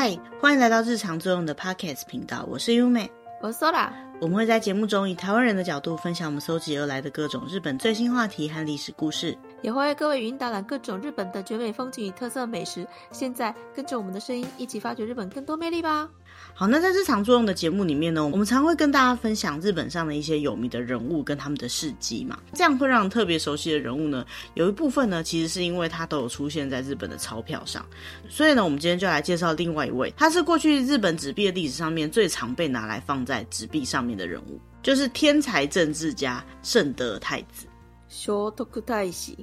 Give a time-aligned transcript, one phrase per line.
[0.00, 3.10] 嗨，欢迎来到日常作用的 Podcast 频道，我是优美，
[3.42, 3.90] 我是 Sola。
[4.20, 12.86] 我们会在节目中以台湾人的角度分享我们搜集而来的各种日本最新话题和历史故事，也会为各位语音导览各种日本的绝美风景与特色美食。
[13.10, 16.08] 现在跟着我们的声音，一起发掘日本更多魅力吧！
[16.54, 22.38] 好，那在日常作用的节目里面呢，我们常会跟大家分享日本上的一些有名的人物跟他们的事迹嘛。
[22.52, 24.24] 这样会让特别熟悉的人物呢，
[24.54, 27.84] 有一部分呢，其实是因为他都有出现在日本的钞票上。
[28.28, 37.66] 所以呢，我们今天就来介绍另外一位，他是过去日本纸币的历史上面最常被拿来放在纸币上面的人物，就是天才政治家圣德太子。
[38.08, 39.36] 圣徳太子。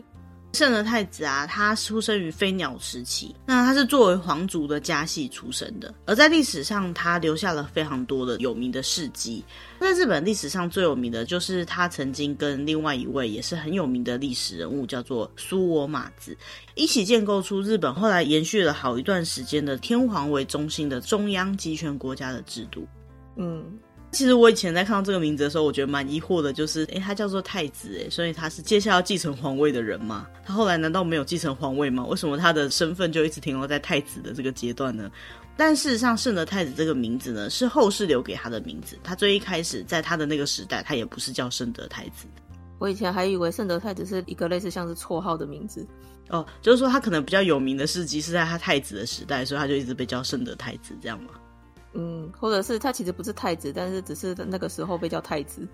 [0.56, 9.44] 圣德太子啊，他出生于飞鸟时期，那他是作为皇族的家系出生的，而在历史上，他留下了非常多的有名的事迹。
[9.80, 16.36] 在日本历史上最有名的就是他曾经跟另外一位也是很有名的历史人物，叫做苏我马子，
[16.74, 22.88] 一起建构出日本后来延续了好一段时间的天皇为中心的中央集权国家的制度。
[23.36, 23.78] 嗯。
[24.16, 30.26] 其实我以前在看到这个名字的时候，我觉得蛮疑惑的，就是，诶，他叫做太子，诶，所以他是接下来要继承皇位的人吗？
[30.46, 32.06] 他后来难道没有继承皇位吗？
[32.06, 35.12] 为什么他的身份就一直停留在太子的这个阶段呢？
[35.58, 38.98] 但事实上，圣德太子这个名字呢，是后世留给他的名字。
[39.04, 42.26] 他最一开始在他的那个时代，他也不是叫圣德太子。
[42.80, 45.86] 我以前还以为圣德太子是一个类似像是绰号的名字。
[46.30, 51.30] 哦，就是说他可能比较有名的事迹是在他太子的时代，所以他就一直被叫圣德太子，这样吗？
[51.96, 55.66] 嗯，或者是他其实不是太子，但是只是那个时候被叫太子。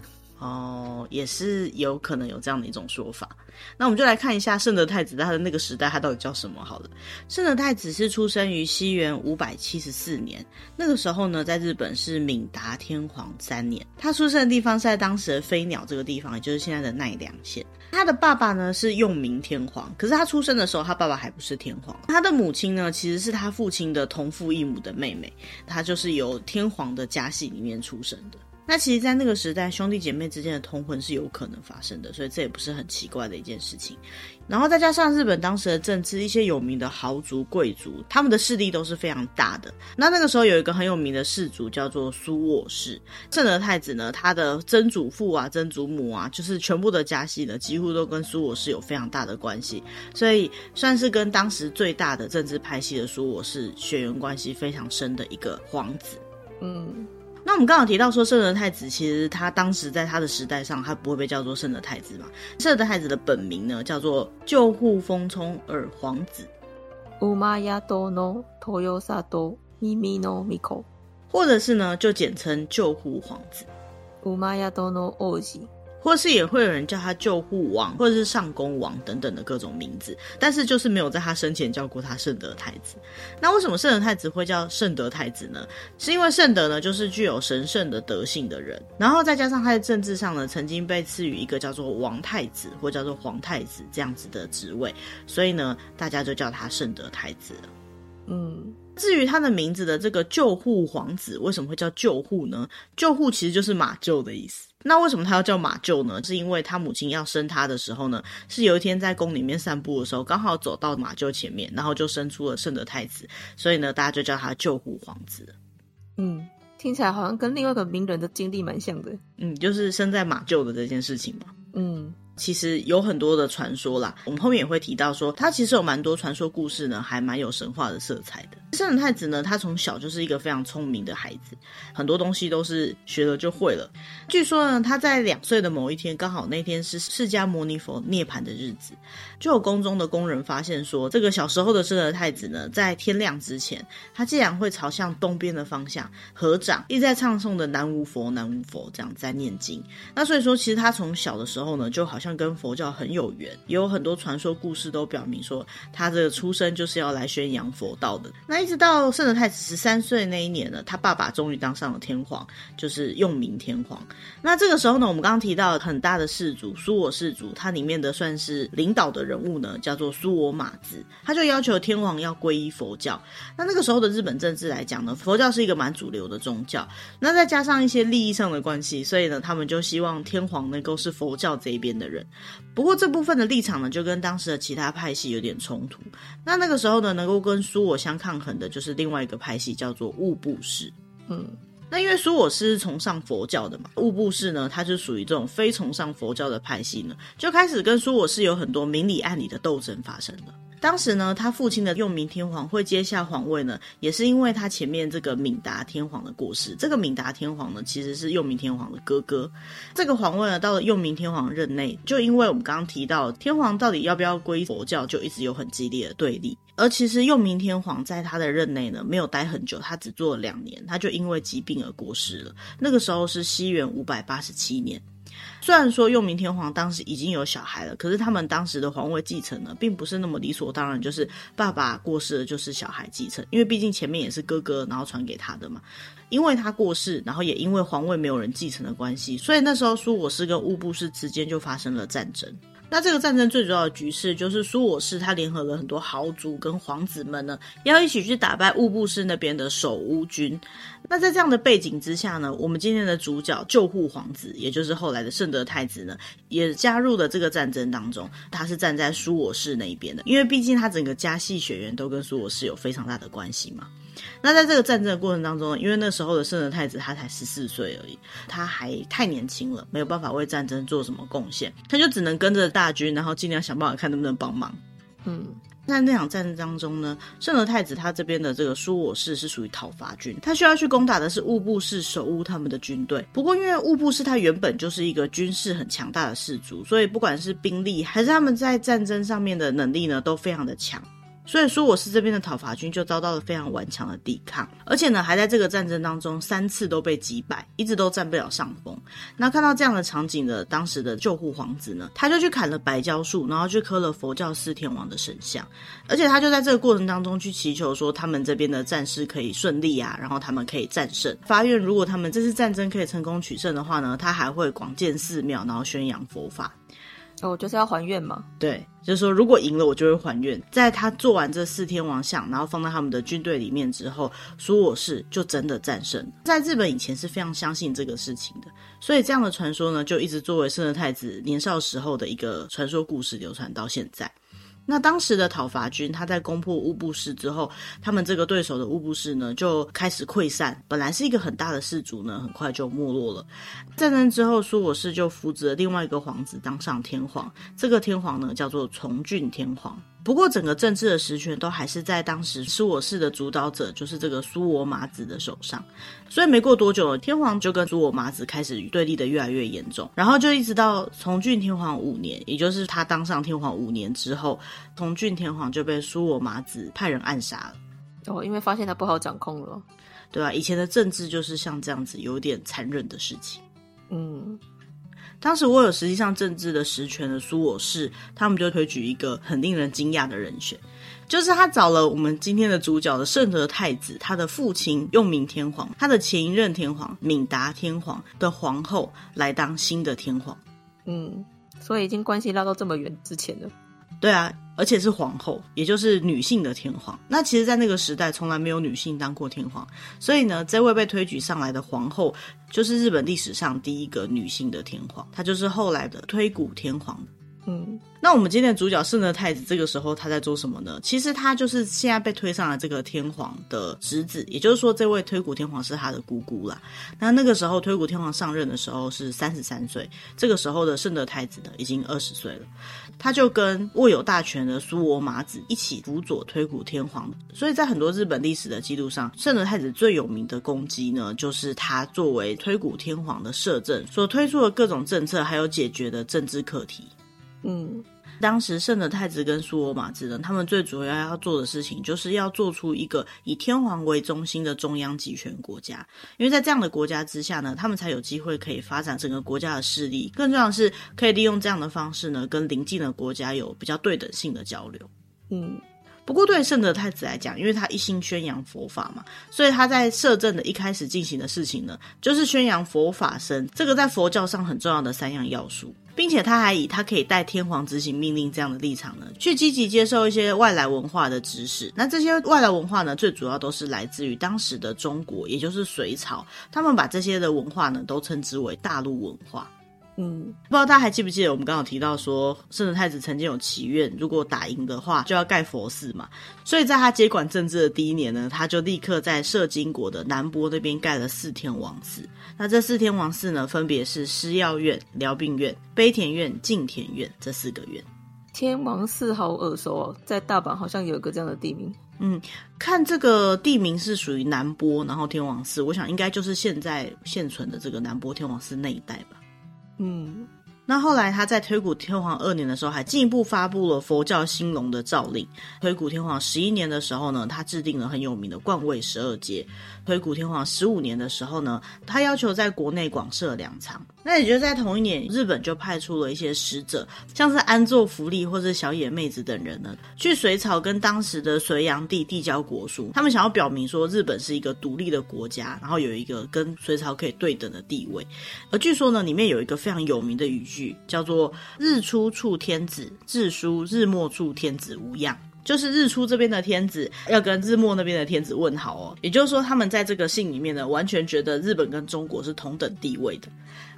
[0.42, 3.30] 哦，也是有可能有这样的一种说法。
[3.78, 6.66] 那我们就来看一下圣德太子他的那个时代，他到底叫什么？
[6.66, 6.89] 好了，
[7.30, 10.44] 圣德太子是出生于西元五百七十四年，
[10.75, 13.86] 那个时候呢，在日本是敏达天皇三年。
[14.00, 17.64] 他出生的地方是在当时的飞鸟这个地方，也就是现在的奈良县。
[17.92, 21.95] 他的爸爸呢是用明天皇，可是他出生的时候，他爸爸还不是天皇。
[22.08, 25.31] 他的母亲呢，其实是他父亲的同父异母的妹妹，
[25.67, 28.39] 他就是由天皇的家系里面出生的。
[28.67, 33.98] 那其实，在那个时代，兄弟姐妹之间的通婚是有可能发生的，所以这也不是很奇怪的一件事情。
[34.48, 39.73] 然后再加上日本当时的政治，一些有名的豪族贵族，他们的势力都是非常大的。
[39.98, 43.02] 那那个时候有一个很有名的氏族叫做苏我氏，
[43.32, 49.83] 圣德太子呢，他的曾祖父啊、曾祖母啊，就是全部的家系呢，几乎都跟苏我氏有非常大的关系，
[50.14, 56.17] 所以算是跟当时最大的政治派系的苏我氏血缘关系非常深的一个皇子。
[56.61, 57.08] 嗯。
[57.44, 62.28] 那我们刚好提到说，圣德太子其实他当时在他的时代上，他不会被叫做圣德太子嘛。
[62.60, 66.48] 圣德太子的本名呢，叫做旧护丰充耳皇子，
[71.32, 73.66] 或者是呢，就简称旧护皇子。
[76.02, 82.95] 或是也会有人叫他救护王，或者是上宫王等等的各种名字，但是就是没有在他生前叫过他圣德太子。
[83.39, 85.67] 那为什么圣德太子会叫圣德太子呢？
[86.00, 94.94] 是因为圣德呢，就是具有神圣的德性的人，然后再加上他在政治上呢，曾经被赐予一个叫做王太子或叫做皇太子这样子的职位，
[95.28, 97.70] 所以呢，大家就叫他圣德太子了。
[98.28, 98.73] 嗯。
[98.98, 102.67] 至于他的名字的这个救护皇子为什么会叫救护呢？
[102.98, 104.67] 救护其实就是马厩的意思。
[104.83, 106.23] 那为什么他要叫马厩呢？
[106.23, 115.47] 是因为他母亲要生他的时候呢，是有一天在宫里面散步的时候，刚好走到马厩前面，然后就生出了圣德太子，所以呢，大家就叫他救护皇子。
[116.17, 116.47] 嗯，
[116.77, 119.11] 听起来好像跟另外一个名人的经历蛮像的。
[119.37, 121.53] 嗯，就是生在马厩的这件事情嘛。
[121.73, 122.13] 嗯。
[122.37, 128.57] 其实有很多的传说啦，我们后面也会提到说，他其实有蛮多传说故事呢，还蛮有神话的色彩的。
[128.74, 131.57] 圣太子呢，他从小就是一个非常聪明的孩子，
[131.94, 133.89] 很多东西都是学了就会了。
[134.30, 138.94] 据说呢，他在两岁的某一天，刚好那天是释迦牟尼佛涅槃的日子，
[139.39, 149.83] 就有宫中的工人发现说，这个小时候的圣太子呢，在天亮之前，他竟然会朝向东边的方向合掌，一直在唱诵的南无佛，南无佛这样在念经。
[150.15, 158.31] 那所以说，其实他从小的时候呢，就好像跟佛教很有缘，也有很多传说故事都表明说，他这个出生就是要来宣扬佛道的。
[158.48, 162.46] 那一直到圣德太子十三岁那一年呢，他爸爸终于当上了天皇，
[162.78, 164.02] 就是用明天皇。
[164.42, 173.22] 那这个时候呢，我们刚刚提到很大的氏族苏我氏族，它里面的算是领导的人物呢，叫做苏我马子，他就要求天皇要皈依佛教。
[173.58, 176.88] 那那个时候的日本政治来讲呢，佛教是一个蛮主流的宗教。
[177.19, 182.25] 那再加上一些利益上的关系，所以呢，他们就希望天皇能够是佛教这一边的人。
[182.74, 186.00] 不过这部分的立场呢，就跟当时的其他派系有点冲突。
[186.46, 190.92] 那那个时候呢，能够跟苏我相抗衡的，就是另外一个派系，叫做物部氏。
[191.27, 191.45] 嗯，
[191.89, 200.53] 那因为苏我是崇尚佛教的嘛，物部氏呢，它就属于这种非崇尚佛教的派系呢，就开始跟苏我氏有很多明里暗里的斗争发生了。
[200.81, 206.75] 当时呢，他父亲的用明天皇会接下皇位呢，也是因为他前面这个敏达天皇的过世。
[206.78, 209.50] 这个敏达天皇呢，其实是用明天皇的哥哥。
[209.94, 216.57] 这个皇位呢，到了用明天皇任内，就因为我们刚刚提到天皇到底要不要皈依佛教，就一直有很激烈的对立。
[216.75, 222.51] 而其实用明天皇在他的任内呢，没有待很久，他只做了两年，他就因为疾病而过世了。
[222.80, 225.00] 那个时候是西元五百八十七年。
[225.62, 235.82] 虽然说用明天皇当时已经有小孩了，可是他们当时的皇位继承呢，并不是那么理所当然，就是爸爸过世了就是小孩继承，因为毕竟前面也是哥哥然后传给他的嘛。
[236.30, 242.50] 因为他过世，然后也因为皇位没有人继承的关系，所以那时候苏我氏跟乌布氏之间就发生了战争。
[242.90, 250.60] 那这个战争最主要的局势就是苏我氏他联合了很多豪族跟皇子们呢，要一起去打败乌布氏那边的守乌军。
[251.12, 256.18] 那在这样的背景之下呢，我们今天的主角救护皇子，也就是后来的圣德太子呢，
[256.48, 258.30] 也加入了这个战争当中。
[258.50, 263.90] 他是站在苏我氏那一边的，因为毕竟他整个家系血缘都跟苏我氏有非常大的关系嘛。
[264.42, 268.18] 那在这个战争的过程当中，因为那时候的圣德太子他才十四岁而已，
[268.48, 274.74] 他还太年轻了，没有办法为战争做什么贡献，他就只能跟着大军，然后尽量想办法看能不能帮忙。
[275.25, 275.46] 嗯，
[275.88, 283.25] 在那场战争当中呢，圣德太子他这边的这个苏我氏是属于讨伐军，他需要去攻打的是物部氏守乌他们的军队。
[283.33, 291.01] 不过因为物部氏他原本就是一个军事很强大的氏族，所以不管是兵力还是他们在战争上面的能力呢，都非常的强。
[291.51, 298.98] 所以苏我是这边的讨伐军就遭到了非常顽强的抵抗，而且呢，还在这个战争当中三次都被击败，一直都占不了上风。
[299.36, 305.68] 那看到这样的场景的当时的救护皇子呢，他就去砍了白蕉树，然后去磕了佛教四天王的神像，
[306.07, 311.36] 而且他就在这个过程当中去祈求说，他们这边的战士可以顺利啊，然后他们可以战胜。
[311.45, 316.74] 发愿如果他们这次战争可以成功取胜的话呢，他还会广建寺庙，然后宣扬佛法。
[317.42, 318.44] 哦，就是要还愿吗？
[318.60, 320.62] 对，就是说如果赢了，我就会还愿。
[320.72, 326.26] 在他做完这四天王像，然后放到他们的军队里面之后，说我是就真的战胜。
[326.46, 328.68] 在日本以前是非常相信这个事情的，
[329.00, 334.32] 所以这样的传说呢，就一直作为圣德太子年少时候的一个传说故事流传到现在。
[334.86, 340.83] 那当时的讨伐军，他在攻破乌布市之后，他们这个对手的乌布市呢，就开始溃散。
[340.88, 343.45] 本来是一个很大的氏族呢，很快就没落了。
[343.95, 350.01] 战争之后，苏我氏就扶植了另外一个皇子当上天皇，这个天皇呢，叫做崇峻天皇。
[350.24, 355.84] 不过，整个政治的实权都还是在当时苏我氏的主导者，就是这个苏我马子的手上。
[356.30, 360.08] 所以没过多久，天皇就跟苏我马子开始对立的越来越严重。
[360.14, 364.60] 然后就一直到崇骏天皇五年，也就是他当上天皇五年之后，
[364.96, 367.74] 崇骏天皇就被苏我马子派人暗杀了。
[368.28, 369.82] 哦，因为发现他不好掌控了，
[370.32, 370.54] 对吧？
[370.54, 373.60] 以前的政治就是像这样子，有点残忍的事情。
[374.10, 374.60] 嗯。
[375.42, 380.78] 当时我有实际上政治的实权的苏我氏，他们就推举一个很令人惊讶的人选，
[381.28, 390.56] 就是他找了我们今天的主角的圣德太子，他的父亲用明天皇，他的前一任天皇敏达天皇的皇后来当新的天皇。
[391.06, 391.44] 嗯，
[391.80, 393.68] 所以已经关系拉到这么远之前了。
[394.20, 397.18] 对啊，而且是皇后，也就是女性的天皇。
[397.28, 399.88] 那其实，在那个时代，从来没有女性当过天皇，
[400.19, 402.33] 所以呢，这位被推举上来的皇后，
[402.72, 407.24] 就是日本历史上第一个女性的天皇，她就是后来的推古天皇。
[407.72, 411.00] 嗯，那我们今天的主角圣德太子，这个时候他在做什么呢？
[411.01, 416.82] 其实他就是现在被推上了这个天皇的侄子，也就是说，这位推古天皇是他的姑姑啦。
[417.18, 422.66] 那那个时候推古天皇上任的时候是三十三岁，这个时候的圣德太子呢已经二十岁了，
[423.18, 427.32] 他就跟握有大权的苏我马子一起辅佐推古天皇。
[427.54, 437.06] 所以在很多日本历史的记录上，圣德太子最有名的功绩呢，就是他作为推古天皇的摄政所推出的各种政策，还有解决的政治课题。
[437.63, 438.03] 嗯，
[438.39, 446.06] 当时圣德太子跟苏我马之人，他们最主要要做的事情，就是要做出一个以天皇为中心的中央集权国家。
[446.38, 455.00] 因为在这样的国家之下呢，他们才有机会可以发展整个国家的势力，更重要的是可以利用这样的方式呢，跟邻近的国家有比较对等性的交流。
[455.50, 455.80] 嗯。
[456.24, 471.91] 不过，对圣德太子来讲，因为他一心宣扬佛法嘛，所以他在摄政的一开始进行的事情呢，就是宣扬佛法僧这个在佛教上很重要的三样要素，并且他还以他可以代天皇执行命令这样的立场呢，去积极接受一些外来文化的知识。
[471.96, 479.70] 那这些外来文化呢，最主要都是来自于当时的中国，也就是隋朝，他们把这些的文化呢，都称之为大陆文化。
[480.18, 486.27] 嗯，不知道大家还记不记得，我们刚好提到说，圣德太子曾经有祈愿，如果打赢的话，就要盖佛寺嘛。
[486.65, 492.27] 所以在他接管政治的第一年呢，他就立刻在摄津国的南波那边盖了四天王寺。
[492.58, 498.03] 那这四天王寺呢，分别是施药院、疗病院、悲田院、敬田院这四个院。
[498.53, 501.93] 天王寺好耳熟哦，在大阪好像有一个这样的地名。
[502.20, 502.39] 嗯，
[502.77, 509.41] 看这个地名是属于南波，然后天王寺，我想应该就是现在现存的这个南波天王寺那一带吧。
[509.98, 510.46] 嗯。
[510.86, 515.48] 那后来他在推古天皇二年的时候，还进一步发布了佛教兴隆的诏令。
[515.80, 519.66] 推古天皇十一年的时候呢，他制定了很有名的冠位十二阶。
[520.06, 524.06] 推古天皇十五年的时候呢，他要求在国内广设粮仓。
[524.24, 533.12] 那也就在同一年，日本就派出了一些使者，像是安坐福利或者小野妹子等人呢，去隋朝跟当时的隋炀帝递交国书。
[533.14, 538.26] 他们想要表明说，日本是一个独立的国家，然后有一个跟隋朝可以对等的地位。
[538.72, 540.81] 而据说呢，里面有一个非常有名的语句。
[541.08, 549.18] 叫做“日出处天子，自书日末处天子无恙”，就是日出这边的天子要跟日末那边的天子问好哦。
[549.22, 553.48] 也就是说，他们在这个信里面呢，完全觉得日本跟中国是同等地位的。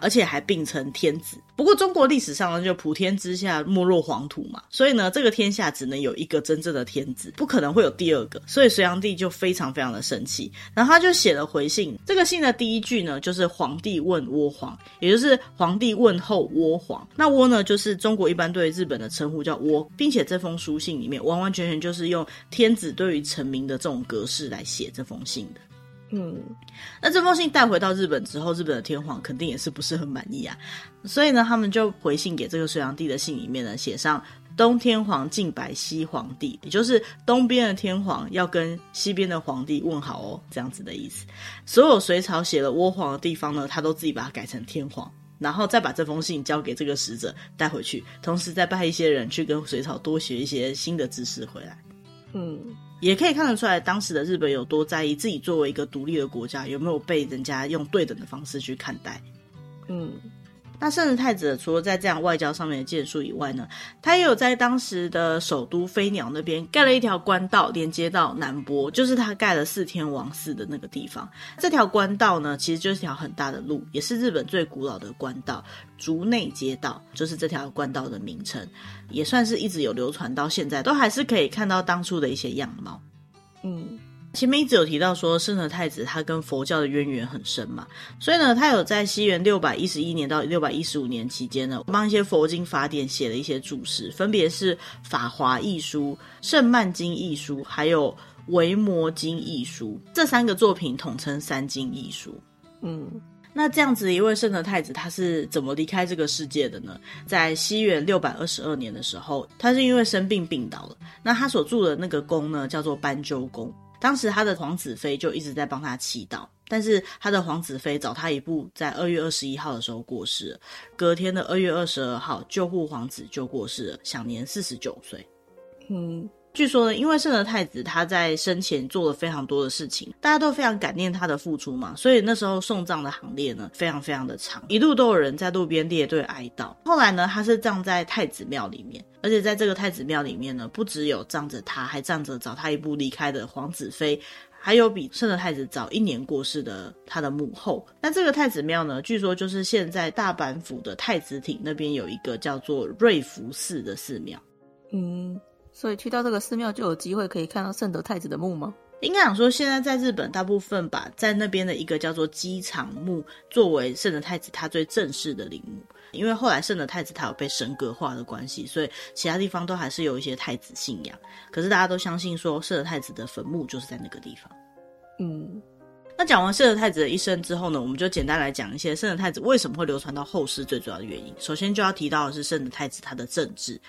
[0.03, 1.37] 而且还并称天子。
[1.55, 8.41] 不过中国历史上呢，就普天之下莫若黄土嘛，所以呢，这个天下只能有一个真正的天子，不可能会有第二个。
[8.45, 11.97] 所以隋炀帝就非常非常的生气，然后他就写了回信。
[12.05, 17.07] 这个信的第一句呢，就是皇帝问倭皇，也就是皇帝问候倭皇。
[17.15, 25.61] 那倭呢，就是中国一般对日本的称呼叫倭，并且这封书信里面完完全全就是用天子对于臣民的这种格式来写这封信的。
[26.15, 26.39] 嗯，
[27.01, 30.55] 那这封信带回到日本之后，日本的天皇肯定也是不是很满意啊，
[31.05, 34.23] 所以呢，他们就回信给这个隋炀帝的信里面呢，写上
[34.55, 41.25] 东天皇敬白西皇帝，也就是东边的天皇要跟西边的皇帝问好哦，这样子的意思。
[41.65, 51.75] 所有隋朝写了倭皇的地方呢，他都自己把它改成天皇，然后再把这封信交给这个使者带回去，同时再派一些人去跟隋朝多学一些新的知识回来。
[52.33, 52.59] 嗯。
[53.03, 59.21] 也可以看得出来，当时的日本有多在意自己作为一个独立的国家有没有被人家用对等的方式去看待。
[59.89, 60.13] 嗯，
[60.83, 63.65] 那圣德太子除了在这样外交上面的建树以外呢，
[64.01, 71.25] 他也有在当时的首都飞鸟那边盖了一条官道，连接到南波，就是他盖了四天王寺的那个地方。
[71.57, 75.63] 这条官道呢，其实就是条很大的路，也是日本最古老的官道。
[75.97, 78.67] 竹内街道就是这条官道的名称，
[79.09, 83.01] 也算是一直有流传到现在，都还是可以看到当初的一些样貌。
[83.63, 83.97] 嗯，
[84.33, 87.87] 前面一直有提到说圣德太子他跟佛教的渊源很深嘛，
[88.19, 96.11] 所以呢，他有在西元六百一十一年到六百一十五年期间呢，帮一些佛经法典写了一些注释，分别是《法华义书》、
[96.41, 98.11] 《圣曼经义书》还有
[98.47, 102.35] 《维摩经义书》这三个作品，统称三经义书。
[102.81, 103.07] 嗯。
[103.55, 106.99] 那这样子一位圣德太子，他是怎么离开这个世界的呢？
[107.27, 110.97] 在西元六百二十二年的时候，他是因为生病病倒了。
[111.21, 113.71] 那他所住的那个宫呢，叫做斑鸠宫。
[114.03, 120.59] 当时他的皇子妃就一直在帮他祈祷，但是他的皇子妃早他一步，在二月二十一号的时候过世。
[120.97, 125.25] 隔天的二月二十二号，救护皇子就过世了，享年四十九岁。
[125.89, 126.29] 嗯。
[126.53, 136.71] 据说呢，因为圣德太子他在生前做了非常多的事情，大家都非常感念他的付出嘛，所以那时候送葬的行列呢，非常非常的长，一路都有人在路边列队哀悼。
[136.85, 147.83] 后来呢，他是葬在太子庙里面，而且在这个太子庙里面呢，不只有葬着他，还葬着早他一步离开的皇子妃，还有比圣德太子早一年过世的他的母后。
[147.99, 154.39] 那这个太子庙呢，据说就是现在大阪府的太子町那边有一个叫做瑞福寺的寺庙。
[154.91, 155.41] 嗯。
[155.73, 158.73] 所以去到这个寺庙就有机会可以看到圣德太子的墓吗？
[159.01, 165.81] 应该讲说，现在在日本大部分把在那边的一个叫做机场墓作为圣德太子他最正式的陵墓，
[166.13, 171.19] 因为后来圣德太子他有被神格化的关系，所以其他地方都还是有一些太子信仰。
[171.51, 174.49] 可是大家都相信说圣德太子的坟墓就是在那个地方。
[175.19, 175.61] 嗯。
[176.15, 181.33] 那讲完圣德太子的一生之后呢，我们就简单来讲一些圣德太子为什么会流传到后世最主要的原因。
[181.39, 183.81] 首先就要提到的是圣德太子他的政治。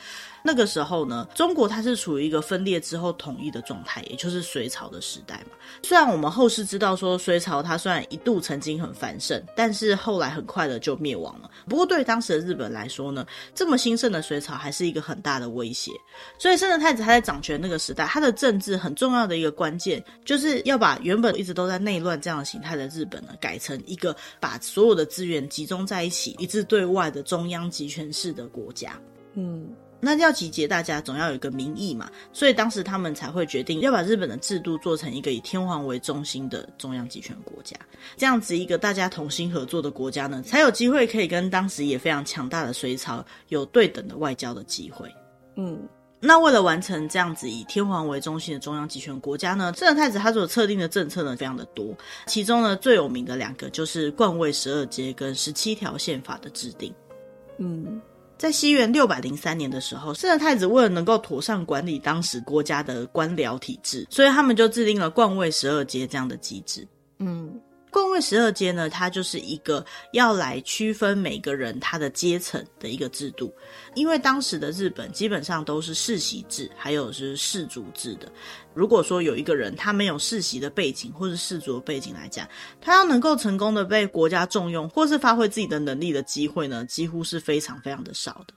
[0.46, 5.56] 那个时候呢，中国它是处于一个分裂之后统一的状态，也就是隋朝的时代嘛。
[5.82, 11.50] 虽然我们后世知道说隋朝它虽然一度曾经很繁盛，但是后来很快的就灭亡了。
[11.66, 13.24] 不过对于当时的日本来说呢，
[13.54, 15.90] 这么兴盛的隋朝还是一个很大的威胁。
[16.38, 29.00] 所以圣德太子他在掌权那个时代，他的政治很重要的一个关键，就是要把原本一直都在内乱这样的形态的日本呢，改成一个把所有的资源集中在一起，一致对外的中央集权式的国家。
[29.32, 29.66] 嗯。
[30.04, 37.74] 那要集结大家，总要有一个民意嘛，所以当时他们才会决定要把日本的制度做成一个以天皇为中心的中央集权国家。
[38.16, 45.10] 这样子一个大家同心合作的国家呢，才有机会可以跟当时也非常强大的隋朝有对等的外交的机会。
[45.56, 45.88] 嗯，
[46.20, 51.96] 那为了完成这样子以天皇为中心的中央集权国家呢，圣德太子他所测定的政策呢非常的多，
[52.26, 56.92] 其中呢最有名的两个就是冠位十二阶跟十七条宪法的制定。
[57.58, 58.00] 嗯。
[58.44, 66.86] 在西元六百零三年的时候，圣德太子为了能够妥善管理当时国家的官僚体制，所以他们就制定了冠位十二阶这样的机制。
[67.20, 67.58] 嗯。
[67.90, 73.54] 冠位十二阶呢，它就是一个要来区分每个人他的阶层的一个制度。
[73.94, 78.30] 因为当时的日本基本上都是世袭制，还有是氏族制的。
[78.74, 82.46] 如果说有一个人他没有世袭的背景或是氏族的背景来讲，
[82.80, 88.54] 他要能够成功的被国家重用或是发挥自己的能力的机会呢，几乎是非常非常的少的。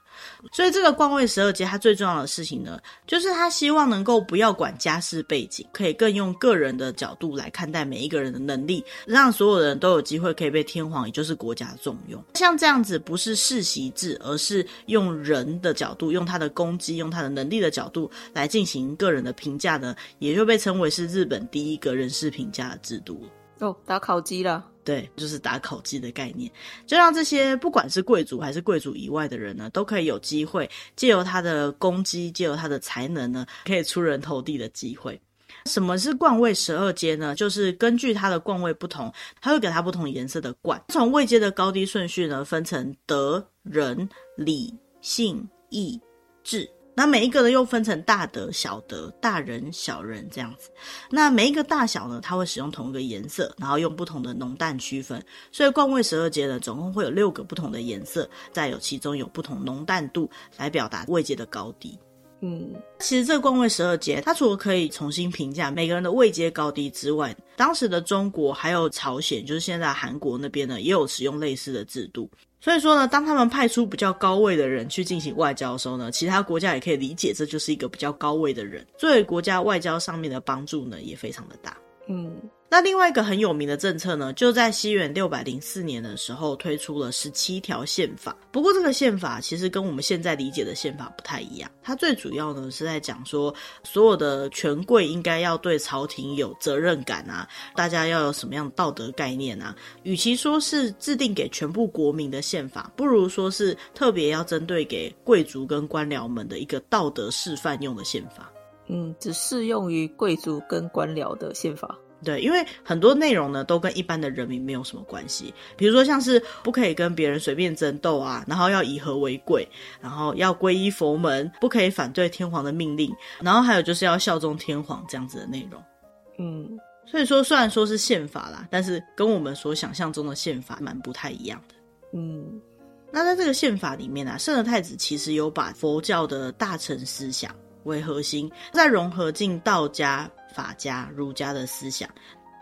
[0.50, 12.20] 所以这个官位十二阶，它最重要的事情呢，就是他希望能够不要管家世背景，可以更用个人的角度来看待每一个人的能力，让所有人都有机会可以被天皇，也就是国家重用。
[12.34, 23.22] 像这样子，不是世袭制，而是用人的角度，用他的功绩，用他的能力的角度来进行个人的评价呢，也就被称为是日本第一个人事评价的制度。
[23.60, 24.64] 哦，打考绩了。
[24.84, 26.50] 对，就是打考绩的概念，
[26.86, 35.20] 就让这些不管是贵族还是贵族以外的人呢，都可以有机会借由他的功绩，借由他的才能呢，可以出人头地的机会。
[35.66, 37.34] 什么是冠位十二阶呢？
[37.34, 39.12] 就是根据他的冠位不同，
[39.42, 40.82] 他会给他不同颜色的冠。
[40.88, 44.72] 从位阶的高低顺序呢，分成德、仁、礼、
[45.02, 46.00] 信、义、
[46.42, 46.66] 智。
[46.98, 50.68] 那每一个呢，又分成大德、小德、大人、小人这样子。
[51.08, 55.24] 那每一个大小呢，它会使用同一个颜色，然后用不同的浓淡区分。
[55.52, 61.96] 所以冠位十二阶呢，总共会有六个不同的颜色，再有其中有不同浓淡度来表达位阶的高低。
[62.40, 72.30] 嗯，其实这个官位十二阶，它除了可以重新评价每个人的位阶高低之外，当时的中国还有朝鲜，就是现在韩国那边呢，也有使用类似的制度。
[72.60, 81.76] 所以说呢，当他们派出比较高位的人去进行外交的时候呢，其他国家也可以理解这就是一个比较高位的人，作为国家外交上面的帮助呢，也非常的大。
[82.08, 82.36] 嗯。
[82.70, 88.36] 那另外一个很有名的政策呢，就在西元六百零四年的时候推出了十七条宪法。
[88.52, 91.70] 不过这个宪法其实跟我们现在理解的宪法不太一样。
[91.82, 99.74] 它最主要呢是在讲说，所有的权贵应该要对朝廷有责任感啊，大家要有什么样的道德概念啊。
[100.02, 108.52] 与其说是制定给全部国民的宪法，不如说是特别要针对给贵族跟官僚们的一个道德示范用的宪法。
[108.88, 111.98] 嗯，只适用于贵族跟官僚的宪法。
[112.24, 119.66] 对，因为很多内容呢都跟一般的人民没有什么关系，比如说像是不可以跟别人随便争斗啊，然后要以和为贵，
[120.00, 125.80] 然后要皈依佛门，不可以反对天皇的命令，然后还有就是要效忠天皇这样子的内容。
[126.38, 126.76] 嗯，
[127.06, 131.74] 所以说虽然说是宪法啦，但是跟我们所想象中的宪法蛮不太一样的。
[132.14, 132.60] 嗯，
[133.12, 137.54] 那在这个宪法里面啊，圣德太子其实有把佛教的大乘思想
[137.84, 140.28] 为核心，再融合进道家。
[140.54, 142.08] 法家、儒家的思想，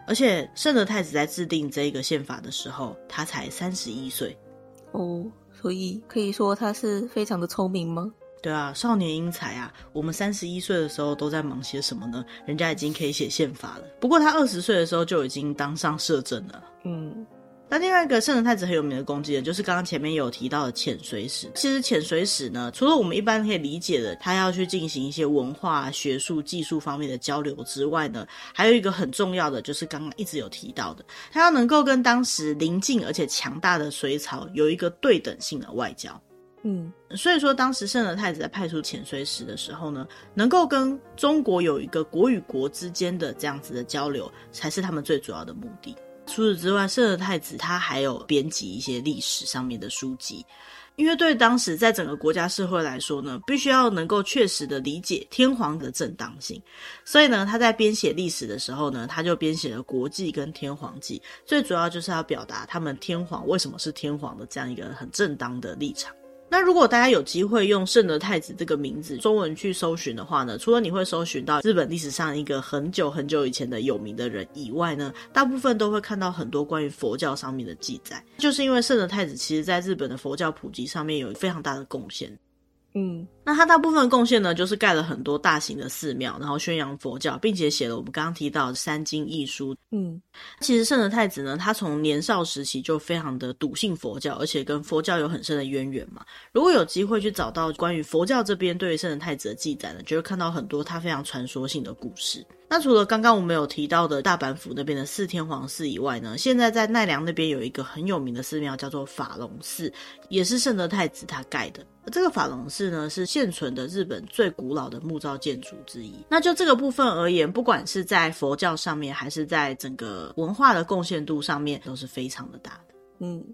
[0.07, 4.37] 而且圣德太子在制定这个宪法的时候，他才三十一岁
[4.93, 8.13] 哦，所以可以说他是非常的聪明吗？
[8.43, 9.73] 对啊，少年英才啊！
[9.93, 12.25] 我们三十一岁的时候都在忙些什么呢？
[12.47, 13.85] 人家已经可以写宪法了。
[13.99, 16.63] 不过他二十岁的时候就已经当上摄政了。
[16.85, 17.27] 嗯。
[17.69, 21.51] 那另外一个圣德太子很有名的攻击呢，就是刚刚前面有提到的潜水史。
[21.57, 28.25] 其实潜水史呢，除了我们一般可以理解的，他要去进行一些文化、学术、技术方面的交流之外呢，
[28.55, 36.23] 还有一个很重要的，就是刚刚一直有提到的，他要能够跟当时邻近而且强大的隋朝有一个对等性的外交。
[36.63, 45.97] 嗯，所以说当时圣德太子在派出潜水使的时候呢，能够跟中国有一个国与国之间的这样子的交流，才是他们最主要的目的。
[46.27, 50.45] 除此之外，圣德太子他还有编辑一些历史上面的书籍，
[50.97, 56.61] 因为对当时在整个国家社会来说呢，必须要能够确实的理解天皇的正当性，
[57.05, 66.13] 所以呢，他在编写历史的时候呢，他就编写了《国记》跟《天皇记》，最主要就是要表达他们天皇为什么是天皇的这样一个很正当的立场。
[66.57, 82.35] 那如果大家有机会用圣德太子这个名字中文去搜寻的话呢，除了你会搜寻到日本历史上一个很久很久以前的有名的人以外呢，大部分都会看到很多关于佛教上面的记载，就是因为圣德太子其实在日本的佛教普及上面有非常大的贡献。
[82.95, 89.73] 嗯，那他大部分的贡献呢，就是盖了很多大型的寺庙，然后宣扬佛教，并且写了我们刚刚提到的三经一书。
[89.93, 90.21] 嗯，
[90.61, 96.25] 其实圣德太子呢，他从年少时期就非常的笃信佛教，而且跟佛教有很深的渊源嘛。
[96.51, 102.45] 如果有机会去找到关于佛教这边对于圣德太子的记载呢，就会看到很多他非常传说性的故事。
[102.69, 109.93] 那除了刚刚我们有提到的大阪府那边的四天皇寺以外呢，现在在奈良那边有一个很有名的寺庙，叫做法隆寺，
[110.31, 111.87] 也是圣德太子他盖的。
[112.11, 116.25] 这个法隆寺呢，是现存的日本最古老的木造建筑之一。
[116.31, 122.95] 那就这个部分而言，不管是在佛教上面，还是在整个文化的贡献度上面，都是非常的大的。
[123.19, 123.45] 嗯，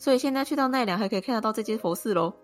[0.00, 2.34] 所以现在去到奈良还可以看得到这间佛寺喽。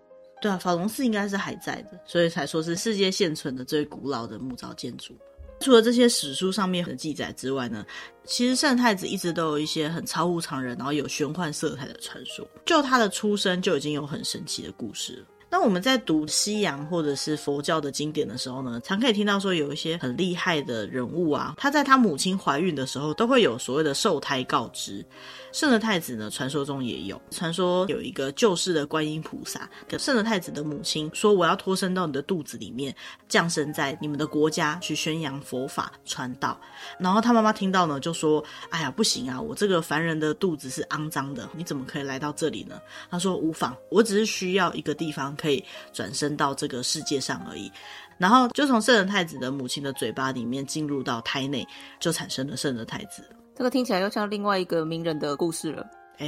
[0.41, 5.13] 对啊，法隆寺应该是还在的，所以才说是世界现存的最古老的木造建筑。
[5.59, 7.85] 除了这些史书上面的记载之外呢，
[8.23, 12.47] 其实圣太子一直都有一些很超乎常人，然后有玄幻色彩的传说。
[12.65, 15.25] 就他的出生就已经有很神奇的故事了。
[15.51, 25.05] 那我们在读西洋或者是佛教的经典的时候呢，常可以听到说有一些很厉害的人物啊，他在他母亲怀孕的时候都会有所谓的受胎告知。
[25.51, 32.95] 圣德太子呢，传说中也有，传说有一个救世的观音菩萨跟圣德太子的母亲说：“我要托生到你的肚子里面，
[33.27, 36.59] 降生在你们的国家去宣扬佛法传道。”
[36.99, 47.71] 然后他妈妈听到呢，就说：“哎呀，不行啊，我这个凡人的肚子是肮脏的，你怎么可以来到这里呢？”他说：“无妨，我只是需要一个地方。”可以转生到这个世界上而已，
[48.17, 51.67] 然后就从圣德太子的母亲的嘴巴里面进入到胎内，
[51.99, 53.23] 就产生了圣德太子。
[53.61, 55.85] 这个听起来又像另外一个名人的故事了。
[56.17, 56.27] 哎，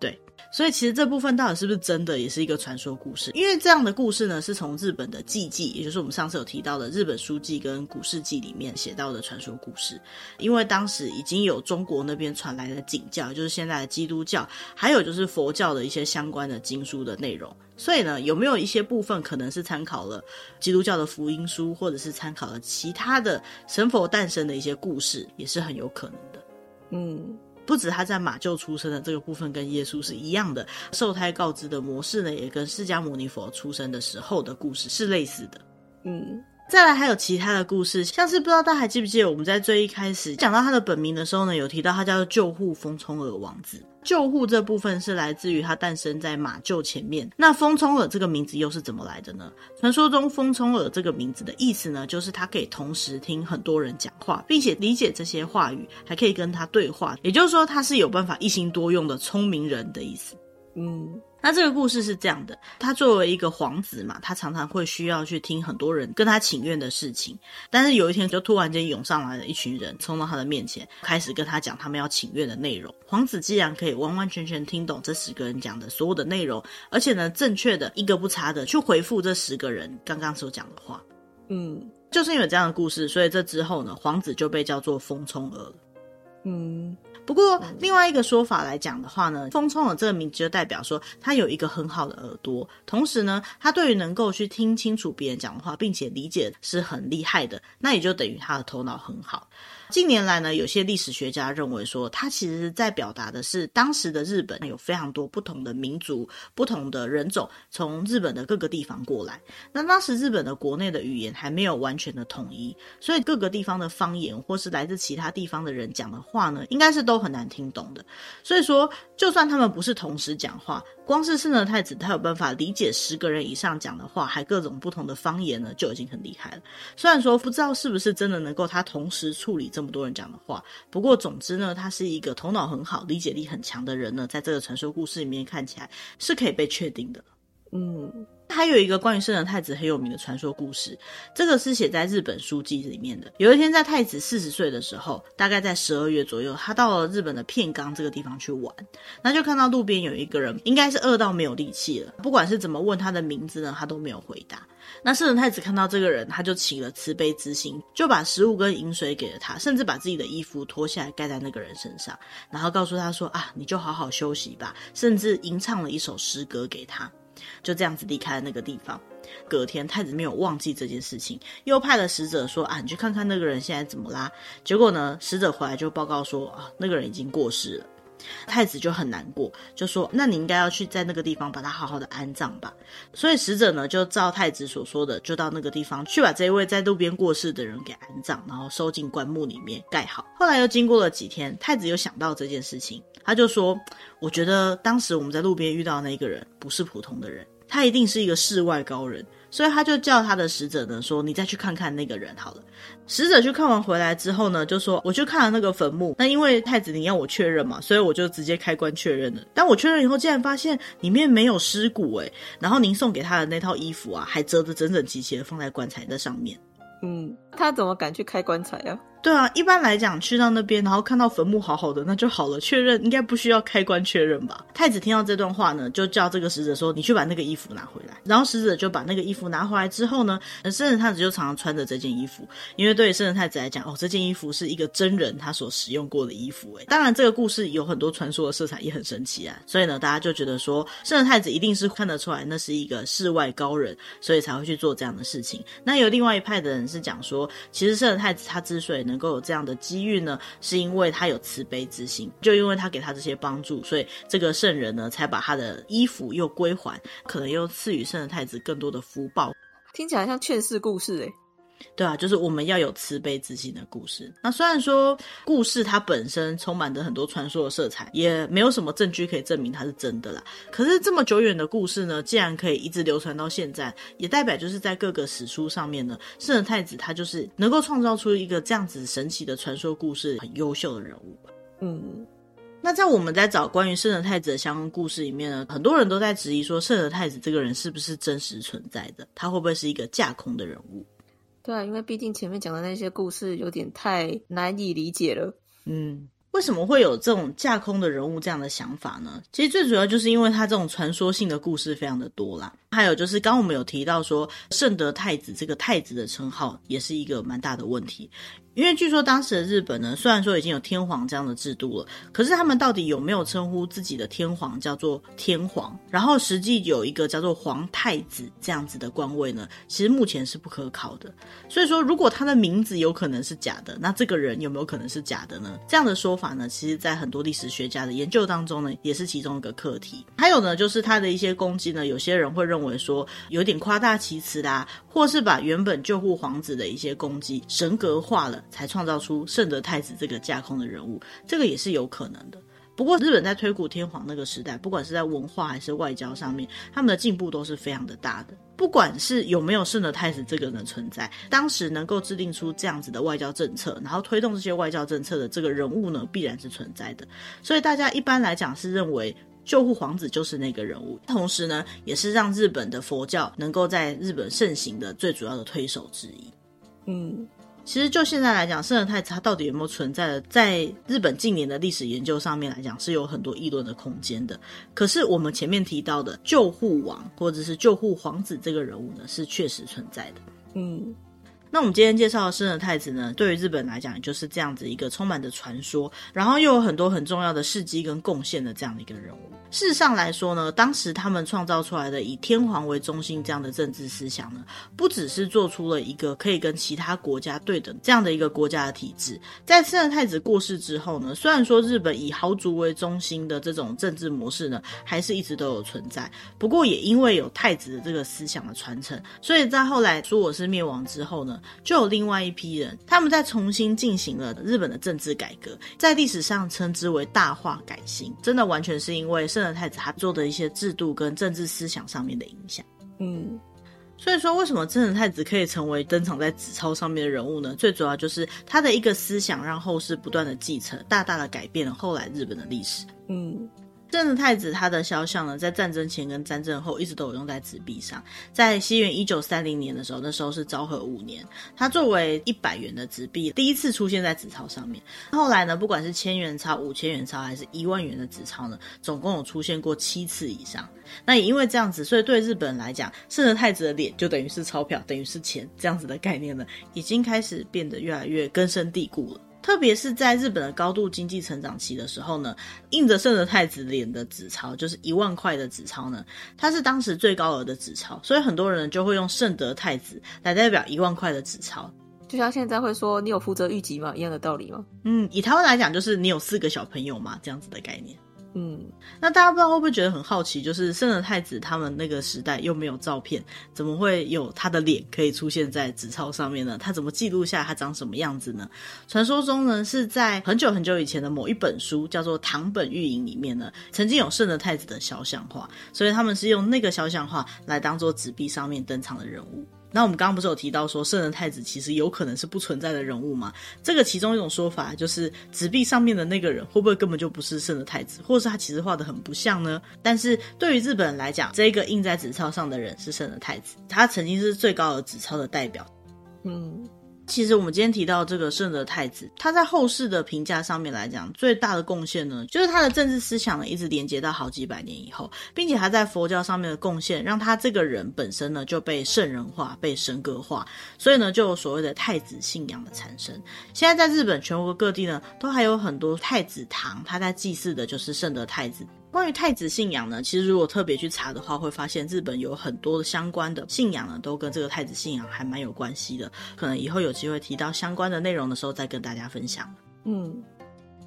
[0.00, 0.18] 对。
[0.50, 3.30] 所以其实这部分到底是不是真的，也是一个传说故事。
[3.32, 10.00] 因为这样的故事呢，是从日本的记记，也就是我们上次有提到的日本书记跟古事记里面写到的传说故事。
[10.38, 17.56] 因为当时已经有中国那边传来的景教，就是现在的基督教，还有就是佛教的一些相关的经书的内容。
[17.76, 20.20] 所以呢，有没有一些部分可能是参考了
[20.58, 26.43] 基督教的福音书，或者是参考了其他的神佛诞生的一些故事，也是很有可能的。
[26.94, 27.36] 嗯。
[27.66, 35.58] 不止他在马厩出生的这个部分跟耶稣是一样的，受胎告知的模式呢，也跟释迦牟尼佛出生的时候的故事是类似的。
[36.04, 43.80] 嗯，再来还有其他的故事，像是不知道大家还记不记得我们在最一开始讲到他的本名的时候呢，有提到他叫做救护风冲耳王子。
[44.02, 47.30] 救护这部分是来自于他诞生在马厩前面。
[47.36, 49.52] 那风冲耳这个名字又是怎么来的呢？
[49.78, 57.16] 传说中风冲耳这个名字的意思呢，就是他可以同时听很多人讲话，并且理解这些话语，还可以跟他对话。
[57.22, 60.34] 也就是说，他是有办法一心多用的聪明人的意思。
[60.74, 61.08] 嗯。
[61.44, 67.38] 那这个故事是这样的，他作为一个皇子嘛，他常常会需要去听很多人跟他请愿的事情。
[67.68, 72.94] 但是有一天，就突然间涌上来了一群人，冲到他的面前，开始跟他讲他们要请愿的内容。
[73.06, 81.02] 皇子既然可以完完全全听懂这十个人讲的所有的内容，而且呢，正确的一个不差的去回复这十个人刚刚所讲的话，
[81.48, 85.74] 嗯，就是因为这样的故事，所以这之后呢，皇子就被叫做风冲儿了，
[86.44, 86.96] 嗯。
[87.26, 99.48] 不过，另外一个说法来讲的话呢，风冲耳这个名字就代表说他有一个很好的耳朵，同时呢，他对于能够去听清楚别人讲的话，并且理解是很厉害的，那也就等于他的头脑很好。
[99.90, 109.40] 近年来呢，有些历史学家认为说，他其实在表达的是当时的日本有非常多不同的民族、不同的人种从日本的各个地方过来。
[109.72, 118.04] 那当时日本的国内的语言还没有完全的统一，所以各个地方的方言或是来自其他地方的人讲的话呢，应该是都很难听懂的。
[118.42, 126.62] 所以说，就算他们不是同时讲话，光是圣德太子他有办法理解十个人以上讲的话，还各种不同的方言呢，就已经很厉害了。
[126.96, 137.22] 虽然说不知道是不是真的能够他同时处理这么多人讲的话，不过总之呢，他是一个头脑很好、理解力很强的人呢，在这个传说故事里面看起来是可以被确定的。
[137.72, 138.26] 嗯。
[138.48, 140.96] 还有一个关于圣德太子很有名的传说故事，
[141.34, 143.32] 这个是写在日本书籍里面的。
[143.38, 148.74] 有一天，在太子四十岁的时候，大概在十二月左右，他到了日本的片冈这个地方去玩，
[149.22, 154.66] 那就看到路边有一个人，应该是饿到没有力气了，不管是怎么问他的名字呢，他都没有回答。
[155.02, 162.16] 那圣人太子看到这个人，他就起了慈悲之心，就把食物跟饮水给了他，甚至把自己的衣服脱下来盖在那个人身上，
[162.50, 167.10] 然后告诉他说：“啊，你就好好休息吧。”甚至吟唱了一首诗歌给他。
[167.62, 169.00] 就这样子离开了那个地方。
[169.48, 174.30] 隔天，太子没有忘记这件事情，又派了使者说：“啊，你去看看那个人现在怎么啦？”
[174.64, 177.86] 结果呢，使者回来就报告说：“啊，那个人已经过世了。”
[178.46, 182.72] 太子就很难过，就说：“那你应该要去在那个地方把他好好的安葬吧。”
[183.14, 190.24] 所以使者呢，就照太子所说的，就到那个地方去把这一位在路边过世的人给安葬，然后收进棺木里面盖好。
[190.38, 193.78] 后来又经过了几天，太子又想到这件事情，他就说
[194.20, 202.62] ：“我觉得当时我们在路边遇到那个人不是普通的人。”他一定是一个世外高人，所以他就叫他的使者呢说：“你再去看看那个人好了。”
[203.06, 209.42] 使者去看完回来之后呢，就说：“我去看了那个坟墓，那因为太子您要我确认嘛，所以我就直接开棺确认了。
[209.54, 216.58] 但我确认以后，竟然发现里面没有尸骨诶，然后您送给他的那套衣服啊，还折得整整齐齐的放在棺材的上面。”
[217.06, 218.98] 嗯， 他怎么敢去开棺材啊？
[219.22, 224.66] 对啊，一般来讲，去到那边，然后看到坟墓好好的，那就好了，确认应该不需要开棺确认吧？
[224.74, 230.38] 太子听到这段话呢，就叫这个使者说：“你去把那个衣服拿回来。”然后使者就把那个衣服拿回来之后呢，
[230.70, 236.76] 圣人太子就常常穿着这件衣服，因为对于圣人太子来讲，哦，这件衣服是一个真人他所使用过的衣服。
[236.78, 239.58] 哎，当然这个故事有很多传说的色彩，也很神奇啊。
[239.66, 245.64] 所以呢，大家就觉得说，圣人太子一定是看得出来那是一个世外高人，所以才会去做这样的事情。
[245.82, 259.52] 那有另外一派的人是讲说，其实圣人太子他之所以能够有这样的机遇呢，是因为他有慈悲之心，就因为他给他这些帮助，所以这个圣人呢才把他的衣服又归还，可能又赐予圣人太子更多的福报。
[259.92, 261.32] 听起来像劝世故事诶。
[261.96, 264.32] 对啊，就是我们要有慈悲之心的故事。
[264.42, 270.42] 那虽然说故事它本身充满着很多传说的色彩，也没有什么证据可以证明它是真的啦。
[270.70, 281.36] 可是这么久远的故事呢，既然可以一直流传到现在，也代表就是在各个史书上面呢，圣人太子他就是能够创造出一个这样子神奇的传说故事，很优秀的人物。
[281.80, 282.26] 嗯，
[282.80, 289.26] 那在我们在找关于圣德太子的相关故事里面呢，很多人都在质疑说，圣德太子这个人是不是真实存在的？
[289.34, 291.04] 他会不会是一个架空的人物？
[291.64, 295.50] 对啊，因为毕竟前面讲的那些故事有点太难以理解了。
[295.86, 299.42] 嗯，为什么会有这种架空的人物这样的想法呢？
[299.50, 302.70] 其实最主要就是因为他这种传说性的故事非常的多啦。
[302.90, 308.30] 还有就是刚我们有提到说，圣德太子这个太子的称号也是一个蛮大的问题。
[308.74, 319.68] 因为据说当时的日本呢，虽然说已经有天皇这样的制度了，可是他们到底有没有称呼自己的天皇叫做天皇，然后实际有一个叫做皇太子这样子的官位呢？
[319.86, 321.32] 其实目前是不可考的。
[321.68, 325.78] 所以说，如果他的名字有可能是假的，那这个人有没有可能是假的呢？
[325.88, 330.26] 这样的说法呢，其实在很多历史学家的研究当中呢，也是其中一个课题。
[330.36, 338.63] 还有呢，就是他的一些攻击呢，有些人会认为说有点夸大其词啦，或是把原本救护皇子的一些攻击神格化了。
[338.70, 342.58] 才创造出圣德太子这个架空的人物，这个也是有可能的。
[342.96, 348.54] 不过，日本在推古天皇那个时代，不管是在文化还是外交上面，他们的进步都是非常的大的。
[348.76, 357.26] 不管是有没有圣德太子这个人的存在，当时能够制定出这样子的外交政策，然后推动这些外交政策的这个人物呢，必然是存在的。
[357.62, 366.52] 所以，大家一般来讲是认为救护皇子就是那个人物，同时呢，也是让日本的佛教能够在日本盛行的最主要的推手之一。
[367.06, 367.44] 嗯。
[367.84, 374.58] 其实就现在来讲，圣德太子他到底有没有存在的，在日本近年的历史研究上面来讲，是有很多议论的空间的。
[374.94, 380.40] 可是我们前面提到的救护王或者是救护皇子这个人物呢，是确实存在的。
[380.74, 381.14] 嗯。
[381.74, 389.50] 那我们今天介绍的圣德太子呢，对于日本来讲，就是这样子一个充满着传说，然后又有很多很重要的事迹跟贡献的这样的一个人物。
[389.72, 394.64] 事实上来说呢，当时他们创造出来的以天皇为中心这样的政治思想呢，
[394.96, 399.36] 不只是做出了一个可以跟其他国家对等这样的一个国家的体制。
[399.66, 406.30] 在圣德太子过世之后呢，虽然说日本以豪族为中心的这种政治模式呢，还是一直都有存在。
[406.56, 422.84] 不过也因为有太子的这个思想的传承，所以在后来说我是灭亡之后呢，就有另外一批人，他们在重新进行了日本的政治改革，在历史上称之为大化改新，真的完全是因为圣德太子他做的一些制度跟政治思想上面的影响。
[423.18, 423.58] 嗯，
[424.16, 427.74] 所以说为什么圣德太子可以成为登场在纸钞上面的人物呢？
[427.76, 433.06] 最主要就是他的一个思想让后世不断的继承，大大的改变了后来日本的历史。
[433.28, 433.68] 嗯。
[434.14, 438.22] 圣德太子他的肖像呢，在战争前跟战争后一直都有用在纸币上。
[438.52, 441.44] 在西元一九三零年的时候，那时候是昭和五年，
[441.76, 445.02] 他作为一百元的纸币第一次出现在纸钞上面。
[445.32, 450.88] 后来呢，不管是千元钞、五千元钞还是一万元的纸钞呢，总共有出现过七次以上。
[451.24, 459.40] 那也因为这样子，所以对日本人来讲，圣德太子的脸就等于是钞票，等于是钱这样子的概念呢，已经开始变得越来越根深蒂固了。
[459.64, 462.54] 特别是在日本的高度经济成长期的时候呢，
[462.90, 466.22] 印着圣德太子脸的纸钞，就是一万块的纸钞呢，
[466.54, 471.90] 它是当时最高额的纸钞，所以很多人就会用圣德太子来代表一万块的纸钞。
[472.28, 474.12] 就像现在会说你有福泽諭吉吗？
[474.14, 474.84] 一样的道理吗？
[475.04, 478.18] 嗯，以台湾来讲，就是你有四个小朋友嘛，这样子的概念。
[478.56, 478.80] 嗯，
[479.20, 486.78] 那大家不知道会不会觉得很好奇，就是圣德太子他们那个时代又没有照片，怎么会有他的脸可以出现在纸钞上面呢？
[486.78, 488.70] 他怎么记录下他长什么样子呢？
[489.08, 499.66] 传说中呢，是在很久很久以前的某一本书叫做《唐本御影》里面呢，曾经有圣德太子的肖像画，所以他们是用那个肖像画来当做纸币上面登场的人物。
[499.94, 503.52] 那我们刚刚不是有提到说圣人太子其实有可能是不存在的人物吗？
[503.80, 509.80] 这个其中一种说法就是纸币上面的那个人会不会根本就不是圣的太子，或者是他其实画的很不像呢？
[510.02, 515.86] 但是对于日本人来讲，这个印在纸钞上的人是圣的太子，他曾经是最高额纸钞的代表。
[516.42, 516.84] 嗯。
[517.26, 530.66] 其实我们今天提到这个圣德太子，他在后世的评价上面来讲，最大的贡献呢，就是他的政治思想呢一直连接到好几百年以后，并且他在佛教上面的贡献，让他这个人本身呢就被圣人化、被神格化，
[530.98, 533.34] 所以呢就有所谓的太子信仰的产生。
[533.72, 538.86] 现在在日本全国各地呢，都还有很多太子堂，他在祭祀的就是圣德太子。
[539.14, 546.28] 关于太子信仰呢，其实如果特别去查的话，会发现日本有很多的相关的信仰呢，都跟这个太子信仰还蛮有关系的。
[546.56, 549.72] 可能以后有机会提到相关的内容的时候，再跟大家分享。
[550.02, 550.42] 嗯，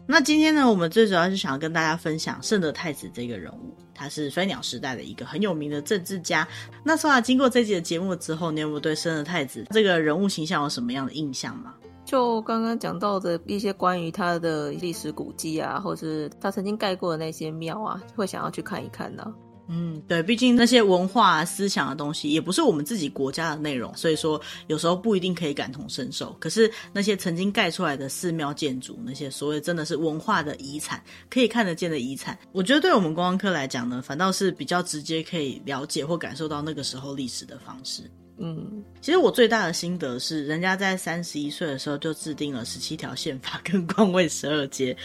[0.08, 6.48] 那今天呢，我们最主要是想要跟大家分享圣德太子这个人物，他是飞鸟时代的一个很有名的政治家。
[6.86, 11.74] 那说啊，经过这集的节目之后，你有没有对圣德太子这个人物形象有什么样的印象吗？
[12.08, 19.36] 就刚刚讲到的一些关于他的历史古迹啊，或是他曾经盖过的那些庙啊，会想要去看一看呢、
[19.68, 26.34] 嗯，对，毕竟那些文化、思想的东西也不是我们自己国家的内容，所以说有时候不一定可以感同身受。
[26.40, 38.10] 可是那些曾经盖出来的寺庙建筑，那些所谓真的是文化的遗产，可以看得见的遗产，我觉得对我们观光客来讲呢，反倒是比较直接可以了解或感受到那个时候历史的方式。
[38.40, 44.96] 嗯，其实我最大的心得是，人家在三十一岁的时候就制定了十七条宪法跟官位十二阶。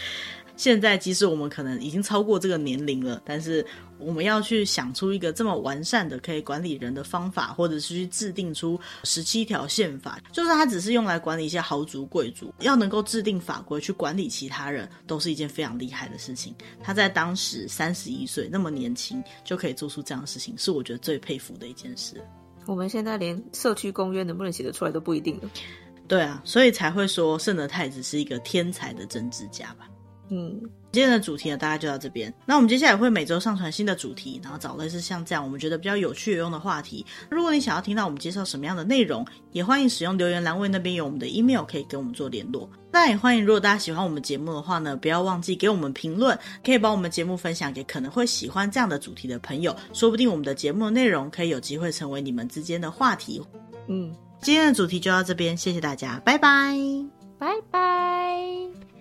[0.55, 3.65] 现在即使我们可能已经超过这个年龄了，但是
[3.97, 16.53] 我们要去想出一个这么完善的可以管理人的方法，或者是去制定出十七条宪法，就算它只是用来管理一些豪族贵族，要能够制定法规去管理其他人，都是一件非常厉害的事情。
[16.83, 22.21] 他在当时三十一岁那么年轻就可以做出这样的事情，是我觉得最佩服的一件事。
[22.65, 25.49] 我们现在连社区公约能不能写得出来都不一定了。
[26.07, 29.87] 对啊，所以才会说圣德太子是一个天才的政治家吧。
[30.29, 30.61] 嗯，
[30.93, 32.31] 今天的主题呢，大概就到这边。
[32.45, 37.03] 那我们接下来会每周上传新的主题，然后找类似像这样我们觉得比较有趣有用的话题。
[37.31, 42.69] 如果你想要听到我们介绍什么样的内容，也欢迎使用留言栏位那边有我们的 email 可以跟我们做联络。
[42.91, 53.41] 那也欢迎，如果大家喜欢我们节目的话呢，不要忘记给我们评论，可以把我们节目分享给可能会喜欢这样的主题的朋友，说不定我们的节目的内容可以有机会成为你们之间的话题。
[53.87, 56.77] 嗯，今天的主题就到这边，谢谢大家，拜拜，
[57.39, 58.92] 拜拜。